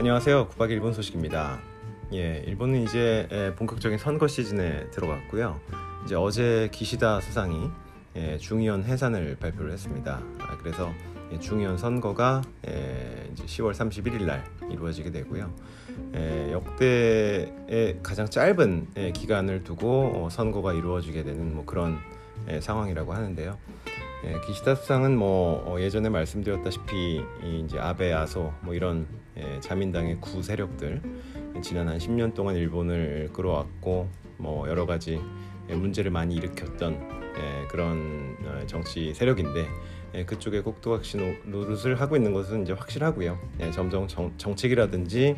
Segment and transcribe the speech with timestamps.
[0.00, 0.48] 안녕하세요.
[0.48, 1.60] 9박 일본 소식입니다.
[2.14, 5.60] 예, 일본은 이제 예, 본격적인 선거 시즌에 들어갔고요.
[6.06, 7.68] 이제 어제 기시다 수상이
[8.16, 10.22] 예, 중의원 해산을 발표를 했습니다.
[10.38, 10.90] 아, 그래서
[11.30, 15.52] 예, 중의원 선거가 예, 이제 10월 31일 날 이루어지게 되고요.
[16.14, 21.98] 예, 역대의 가장 짧은 예, 기간을 두고 어, 선거가 이루어지게 되는 뭐 그런
[22.48, 23.58] 예, 상황이라고 하는데요.
[24.24, 29.06] 예, 기시다 수상은 뭐 어, 예전에 말씀드렸다시피 이 이제 아베 아소 뭐 이런
[29.38, 31.00] 예, 자민당의 구 세력들
[31.62, 35.20] 지난 한 10년 동안 일본을 끌어왔고 뭐 여러 가지
[35.70, 39.66] 예, 문제를 많이 일으켰던 예, 그런 어, 정치 세력인데
[40.14, 43.38] 예, 그쪽에 꼭두각시 노릇을 하고 있는 것은 이제 확실하고요.
[43.60, 45.36] 예, 점점 정, 정책이라든지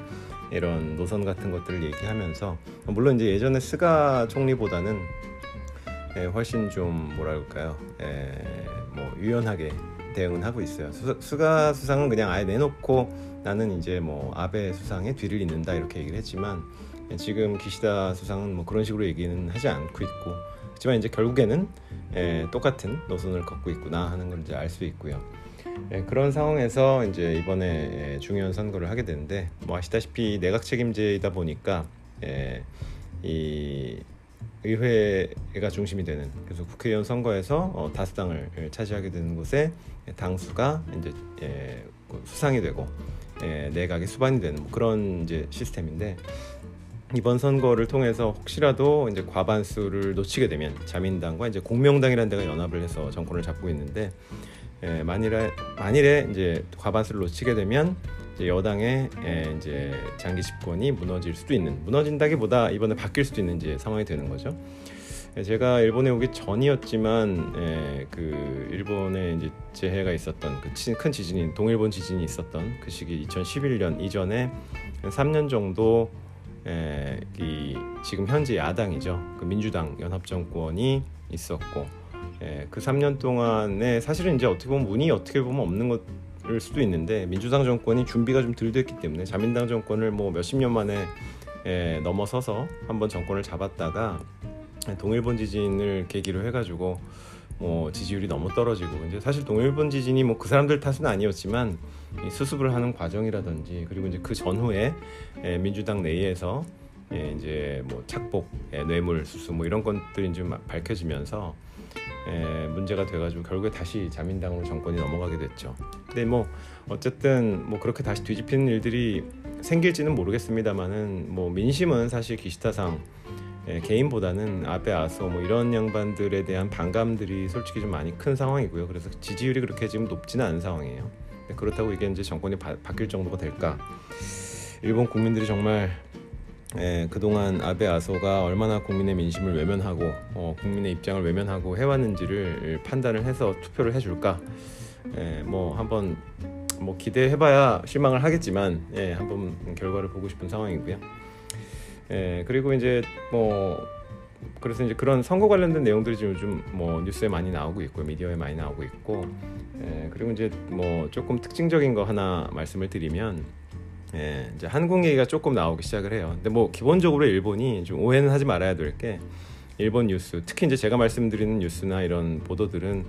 [0.50, 4.98] 이런 노선 같은 것들을 얘기하면서 물론 이제 예전에 스가 총리보다는
[6.16, 8.32] 예, 훨씬 좀 뭐랄까요, 예,
[8.94, 9.72] 뭐 유연하게
[10.14, 10.92] 대응은 하고 있어요.
[10.92, 16.18] 수, 수가 수상은 그냥 아예 내놓고 나는 이제 뭐 아베 수상의 뒤를 잇는다 이렇게 얘기를
[16.18, 16.62] 했지만
[17.10, 20.34] 예, 지금 기시다 수상은 뭐 그런 식으로 얘기는 하지 않고 있고
[20.74, 21.68] 하지만 이제 결국에는
[22.16, 25.20] 예, 똑같은 노선을 걷고 있구나 하는 걸 이제 알 수 있고요.
[25.92, 31.86] 예, 그런 상황에서 이제 이번에 예, 중요한 선거를 하게 되는데 뭐 아시다시피 내각 책임제이다 보니까
[32.22, 32.62] 예,
[33.22, 33.98] 이
[34.64, 39.72] 의회가 중심이 되는 그래서 국회의원 선거에서 어, 다수당을 차지하게 되는 곳에
[40.16, 41.12] 당수가 이제
[41.42, 42.86] 예, 그 수상이 되고
[43.42, 46.16] 예, 내각이 수반이 되는 뭐 그런 이제 시스템인데
[47.14, 53.42] 이번 선거를 통해서 혹시라도 이제 과반수를 놓치게 되면 자민당과 이제 공명당이라는 데가 연합을 해서 정권을
[53.42, 54.12] 잡고 있는데
[54.82, 57.96] 예, 만일에 만일에 이제 과반수를 놓치게 되면
[58.40, 64.28] 여당의 예, 이제 장기 집권이 무너질 수도 있는 무너진다기보다 이번에 바뀔 수도 있는 상황이 되는
[64.28, 64.56] 거죠.
[65.36, 71.90] 예, 제가 일본에 오기 전이었지만 예, 그 일본에 이제 재해가 있었던 그 큰 지진인 동일본
[71.90, 74.50] 지진이 있었던 그 시기 2011년 이전에
[75.02, 76.10] 3년 정도
[76.66, 81.86] 예, 이 지금 현재 야당이죠 그 민주당 연합 정권이 있었고
[82.42, 86.02] 예, 그 3년 동안에 사실은 이제 어떻게 보면 운이 어떻게 보면 없는 것
[86.48, 90.72] 을 수도 있는데 민주당 정권이 준비가 좀 덜 됐기 때문에 자민당 정권을 뭐 몇십 년
[90.72, 91.04] 만에
[91.66, 94.18] 예, 넘어서서 한번 정권을 잡았다가
[94.98, 97.00] 동일본 지진을 계기로 해가지고
[97.58, 101.78] 뭐 지지율이 너무 떨어지고 이제 사실 동일본 지진이 뭐 그 사람들 탓은 아니었지만
[102.26, 104.92] 이 수습을 하는 과정이라든지 그리고 이제 그 전후에
[105.44, 106.64] 예, 민주당 내에서
[107.12, 111.54] 예, 이제 뭐 착복, 예, 뇌물 수수 뭐 이런 것들이 좀 밝혀지면서
[112.28, 115.74] 예, 문제가 돼가지고 결국에 다시 자민당으로 정권이 넘어가게 됐죠.
[116.06, 116.46] 근데 뭐
[116.88, 119.24] 어쨌든 뭐 그렇게 다시 뒤집히는 일들이
[119.60, 123.00] 생길지는 모르겠습니다만은 뭐 민심은 사실 기시타상
[123.68, 128.88] 예, 개인보다는 아베 아소 뭐 이런 양반들에 대한 반감들이 솔직히 좀 많이 큰 상황이고요.
[128.88, 131.10] 그래서 지지율이 그렇게 지금 높지는 않은 상황이에요.
[131.56, 133.78] 그렇다고 이게 이제 정권이 바, 바뀔 정도가 될까?
[134.82, 135.90] 일본 국민들이 정말
[136.78, 143.54] 예, 그동안 아베 아소가 얼마나 국민의 민심을 외면하고 어, 국민의 입장을 외면하고 해왔는지를 판단을 해서
[143.60, 144.40] 투표를 해줄까?
[145.18, 146.16] 예, 뭐 한번
[146.80, 150.98] 뭐 기대해봐야 실망을 하겠지만 예, 한번 결과를 보고 싶은 상황이고요.
[152.10, 153.78] 예, 그리고 이제 뭐
[154.60, 158.56] 그래서 이제 그런 선거 관련된 내용들이 지금 요즘 뭐 뉴스에 많이 나오고 있고 미디어에 많이
[158.56, 159.26] 나오고 있고
[159.82, 163.44] 예, 그리고 이제 뭐 조금 특징적인 거 하나 말씀을 드리면
[164.14, 166.32] 예, 이제 한국 얘기가 조금 나오기 시작을 해요.
[166.34, 169.18] 근데 뭐 기본적으로 일본이 좀 오해는 하지 말아야 될 게
[169.78, 173.04] 일본 뉴스, 특히 이제 제가 말씀드리는 뉴스나 이런 보도들은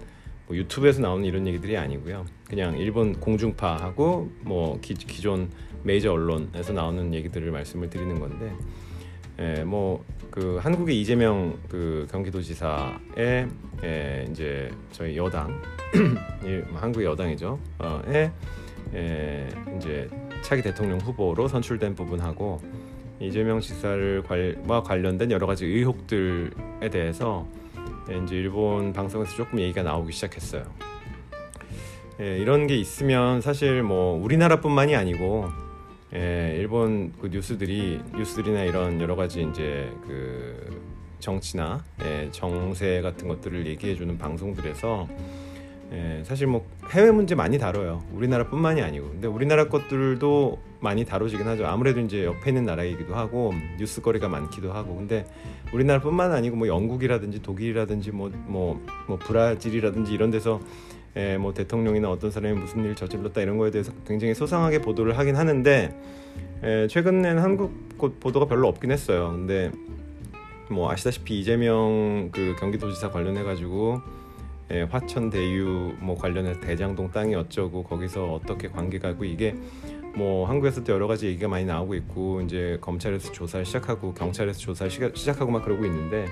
[0.48, 2.26] 뭐 유튜브에서 나오는 이런 얘기들이 아니고요.
[2.50, 5.50] 그냥 일본 공중파하고 뭐 기, 기존
[5.84, 8.52] 메이저 언론에서 나오는 얘기들을 말씀을 드리는 건데,
[9.40, 10.04] 예, 뭐
[10.34, 13.48] 그 한국의 이재명 그 경기도지사의
[13.84, 15.62] 예, 이제 저희 여당,
[16.74, 17.60] 한국의 여당이죠.
[17.78, 18.32] 어, 에
[18.96, 19.48] 예,
[19.78, 20.10] 이제
[20.44, 22.62] 차기 대통령 후보로 선출된 부분하고
[23.20, 27.48] 이재명 지사를과 관련된 여러 가지 의혹들에 대해서
[28.24, 30.64] 이제 일본 방송에서 조금 얘기가 나오기 시작했어요.
[32.20, 35.50] 예, 이런 게 있으면 사실 뭐 우리나라뿐만이 아니고
[36.14, 40.82] 예, 일본 그 뉴스들이 뉴스들이나 이런 여러 가지 이제 그
[41.20, 45.08] 정치나 예, 정세 같은 것들을 얘기해 주는 방송들에서
[45.94, 48.04] 예, 사실 뭐 해외 문제 많이 다뤄요.
[48.14, 49.10] 우리나라뿐만이 아니고.
[49.10, 51.68] 근데 우리나라 것들도 많이 다뤄지긴 하죠.
[51.68, 54.96] 아무래도 이제 옆에 있는 나라이기도 하고 뉴스거리가 많기도 하고.
[54.96, 55.26] 근데
[55.72, 60.60] 우리나라뿐만 아니고 뭐 영국이라든지 독일이라든지 뭐뭐 뭐, 뭐 브라질이라든지 이런 데서
[61.16, 65.36] 예, 뭐 대통령이나 어떤 사람이 무슨 일 저질렀다 이런 거에 대해서 굉장히 소상하게 보도를 하긴
[65.36, 65.96] 하는데
[66.64, 69.32] 예, 최근에는 한국 보도가 별로 없긴 했어요.
[69.32, 69.72] 근데
[70.72, 74.02] 뭐 아시다시피 이재명 그 경기도지사 관련해 가지고
[74.72, 79.56] 예, 화천 대유 뭐 관련해서 대장동 땅이 어쩌고 거기서 어떻게 관계가 있고 이게
[80.16, 85.52] 뭐 한국에서도 여러 가지 얘기가 많이 나오고 있고 이제 검찰에서 조사를 시작하고 경찰에서 조사를 시작하고
[85.52, 86.28] 막 그러고 있는데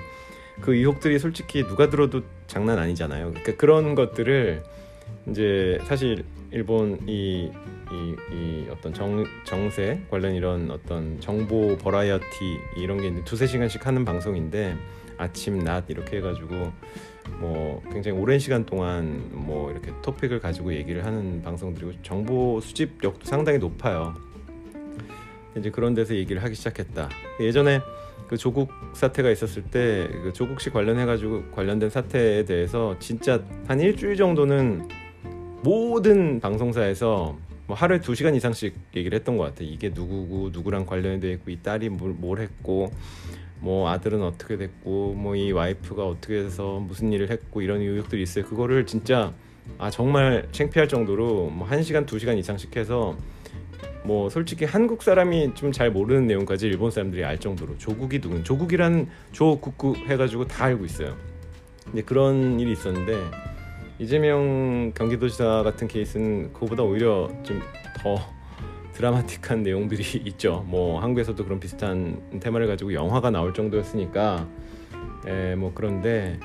[0.60, 3.30] 그 의혹들이 솔직히 누가 들어도 장난 아니잖아요.
[3.30, 4.62] 그러니까 그런 것들을
[5.28, 7.50] 이제 사실 일본 이,
[7.90, 12.24] 이, 이 어떤 정, 정세 관련 이런 어떤 정보 버라이어티
[12.76, 14.76] 이런 게 두세 시간씩 하는 방송인데
[15.16, 16.72] 아침 낮 이렇게 해가지고
[17.38, 23.58] 뭐 굉장히 오랜 시간 동안 뭐 이렇게 토픽을 가지고 얘기를 하는 방송들이고 정보 수집력도 상당히
[23.58, 24.14] 높아요.
[25.56, 27.08] 이제 그런 데서 얘기를 하기 시작했다.
[27.40, 27.80] 예전에
[28.28, 33.80] 그 조국 사태가 있었을 때 그 조국 씨 관련해 가지고 관련된 사태에 대해서 진짜 한
[33.80, 34.88] 일주일 정도는
[35.62, 37.36] 모든 방송사에서
[37.66, 39.58] 뭐 하루에 두 시간 이상씩 얘기를 했던 것 같아.
[39.62, 42.90] 이게 누구고 누구랑 관련돼 있고 이 딸이 뭘, 뭘 했고
[43.60, 48.44] 뭐 아들은 어떻게 됐고 뭐 이 와이프가 어떻게 해서 무슨 일을 했고 이런 의혹들이 있어요.
[48.44, 49.32] 그거를 진짜
[49.78, 53.16] 아 정말 창피할 정도로 뭐한 시간 두 시간 이상씩 해서
[54.04, 59.08] 뭐 솔직히 한국 사람이 좀 잘 모르는 내용까지 일본 사람들이 알 정도로 조국이 누군 조국이란
[59.30, 61.16] 조국국 해가지고 다 알고 있어요.
[61.84, 63.16] 근데 그런 일이 있었는데
[64.02, 67.60] 이재명 경기도지사 같은 케이스는 그거보다 오히려 좀
[68.02, 68.18] 더
[68.94, 70.64] 드라마틱한 내용들이 있죠.
[70.66, 74.48] 뭐 한국에서도 그런 비슷한 테마를 가지고 영화가 나올 정도였으니까
[75.28, 76.40] 에, 뭐 그런데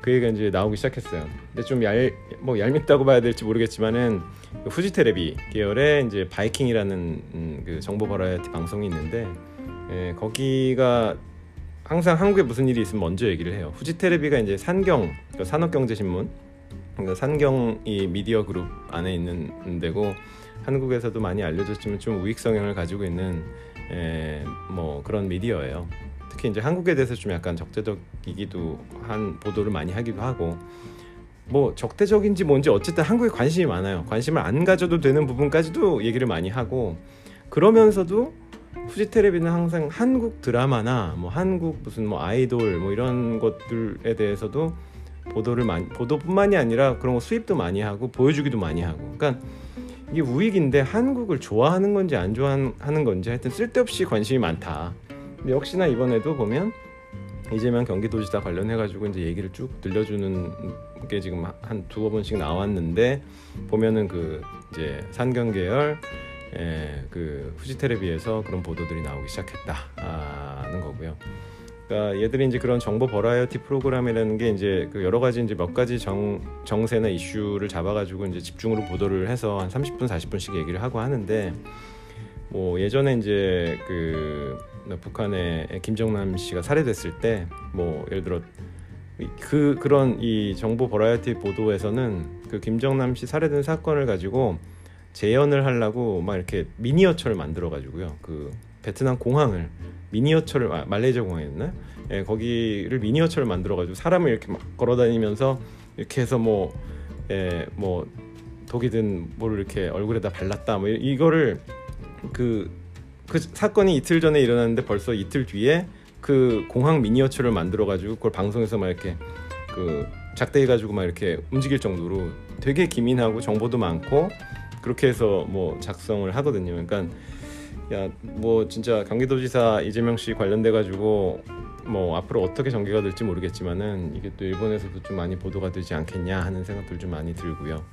[0.00, 1.26] 그 얘기가 이제 나오기 시작했어요.
[1.52, 4.20] 근데 좀 얄 뭐 얄밉다고 봐야 될지 모르겠지만은
[4.68, 6.96] 후지 테레비 계열의 이제 바이킹이라는
[7.34, 9.26] 음, 그 정보 버라이어티 방송이 있는데
[9.90, 11.16] 에, 거기가
[11.82, 13.72] 항상 한국에 무슨 일이 있으면 먼저 얘기를 해요.
[13.74, 16.30] 후지 테레비가 이제 산경 그 산업경제신문
[17.00, 20.14] 그러니까 산경 이 미디어 그룹 안에 있는 데고
[20.64, 23.42] 한국에서도 많이 알려졌지만 좀 우익 성향을 가지고 있는
[23.90, 25.88] 에, 뭐 그런 미디어예요.
[26.30, 30.58] 특히 이제 한국에 대해서 좀 약간 적대적이기도 한 보도를 많이 하기도 하고
[31.46, 34.04] 뭐 적대적인지 뭔지 어쨌든 한국에 관심이 많아요.
[34.08, 36.96] 관심을 안 가져도 되는 부분까지도 얘기를 많이 하고
[37.48, 38.32] 그러면서도
[38.86, 44.74] 후지 테레비는 항상 한국 드라마나 뭐 한국 무슨 뭐 아이돌 뭐 이런 것들에 대해서도
[45.30, 49.40] 보도를 많이 보도뿐만이 아니라 그런 거 수입도 많이 하고 보여주기도 많이 하고 그러니까
[50.10, 54.92] 이게 우익인데 한국을 좋아하는 건지 안 좋아하는 건지 하여튼 쓸데없이 관심이 많다.
[55.36, 56.72] 근데 역시나 이번에도 보면
[57.52, 60.52] 이재명 경기도지사 관련해 가지고 이제 얘기를 쭉 들려주는
[61.08, 63.22] 게 지금 한 두어 번씩 나왔는데
[63.68, 65.98] 보면은 그 이제 산경 계열
[66.56, 71.16] 예, 그 후지 테레비에서 그런 보도들이 나오기 시작했다는 거고요.
[71.90, 75.98] 그러니까 얘들이 이제 그런 정보 버라이어티 프로그램이라는 게 이제 그 여러 가지 이제 몇 가지
[75.98, 81.52] 정 정세나 이슈를 잡아가지고 이제 집중으로 보도를 해서 한 30분 40분씩 얘기를 하고 하는데
[82.48, 84.56] 뭐 예전에 이제 그
[85.00, 88.40] 북한의 김정남 씨가 살해됐을 때 뭐 예를 들어
[89.40, 94.58] 그 그런 이 정보 버라이어티 보도에서는 그 김정남 씨 살해된 사건을 가지고
[95.12, 98.16] 재현을 하려고 막 이렇게 미니어처를 만들어 가지고요.
[98.22, 99.68] 그 베트남 공항을
[100.10, 101.72] 미니어처를 아, 말레이시아 공항이었나?
[102.12, 105.60] 예, 거기를 미니어처를 만들어 가지고 사람을 이렇게 막 걸어 다니면서
[105.96, 106.74] 이렇게 해서 뭐
[107.30, 108.06] 예, 뭐
[108.68, 111.60] 독이든 뭘 이렇게 얼굴에다 발랐다 뭐 이거를
[112.32, 112.70] 그,
[113.28, 115.86] 그 사건이 이틀 전에 일어났는데 벌써 이틀 뒤에
[116.20, 119.16] 그 공항 미니어처를 만들어 가지고 그걸 방송에서 막 이렇게
[119.74, 122.30] 그 작대해 가지고 막 이렇게 움직일 정도로
[122.60, 124.28] 되게 기민하고 정보도 많고
[124.82, 126.72] 그렇게 해서 뭐 작성을 하거든요.
[126.72, 127.06] 그러니까
[127.92, 131.42] 야 뭐 진짜 경기도지사 이재명 씨 관련돼 가지고
[131.86, 136.62] 뭐 앞으로 어떻게 전개가 될지 모르겠지만은 이게 또 일본에서도 좀 많이 보도가 되지 않겠냐 하는
[136.62, 137.84] 생각들 좀 많이 들고요.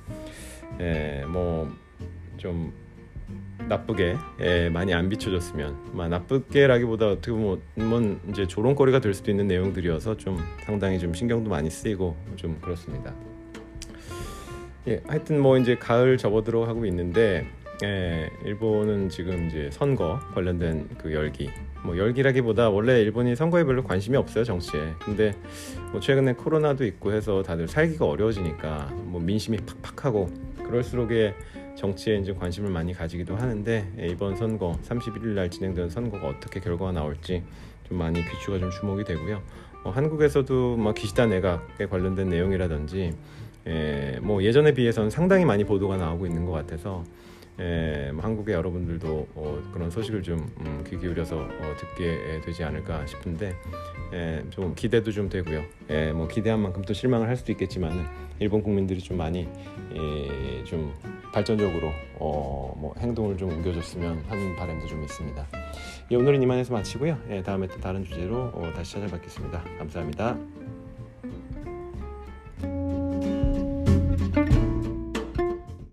[0.80, 1.68] 예, 뭐
[2.38, 2.72] 좀
[3.68, 10.16] 나쁘게 예, 많이 안 비춰졌으면 뭐 나쁘게라기보다 어떻게 보면 이제 조롱거리가 될 수도 있는 내용들이어서
[10.16, 13.12] 좀 상당히 좀 신경도 많이 쓰이고 좀 그렇습니다.
[14.86, 17.46] 예, 하여튼 뭐 이제 가을 접어들어 가고 있는데
[17.84, 21.48] 예, 일본은 지금 이제 선거 관련된 그 열기
[21.84, 25.32] 뭐 열기라기보다 원래 일본이 선거에 별로 관심이 없어요 정치에 근데
[25.92, 30.28] 뭐 최근에 코로나도 있고 해서 다들 살기가 어려워지니까 뭐 민심이 팍팍하고
[30.64, 31.34] 그럴수록에
[31.76, 36.90] 정치에 이제 관심을 많이 가지기도 하는데 예, 이번 선거 31일 날 진행되는 선거가 어떻게 결과가
[36.90, 37.44] 나올지
[37.88, 39.40] 좀 많이 귀추가 좀 주목이 되고요.
[39.84, 43.14] 어, 한국에서도 뭐 기시다 내각에 관련된 내용이라든지
[43.68, 47.04] 예, 뭐 예전에 비해서는 상당히 많이 보도가 나오고 있는 것 같아서
[47.60, 53.04] 예, 뭐 한국의 여러분들도 어, 그런 소식을 좀 음, 귀 기울여서 어, 듣게 되지 않을까
[53.06, 53.54] 싶은데
[54.12, 55.64] 예, 좀 기대도 좀 되고요.
[55.90, 58.04] 예, 뭐 기대한 만큼 또 실망을 할 수도 있겠지만은
[58.38, 59.48] 일본 국민들이 좀 많이
[59.92, 60.94] 예, 좀
[61.32, 61.88] 발전적으로
[62.18, 65.46] 어, 뭐 행동을 좀 옮겨줬으면 하는 바람도 좀 있습니다.
[66.10, 67.18] 예, 오늘은 이만해서 마치고요.
[67.30, 69.64] 예, 다음에 또 다른 주제로 어, 다시 찾아뵙겠습니다.
[69.78, 70.57] 감사합니다.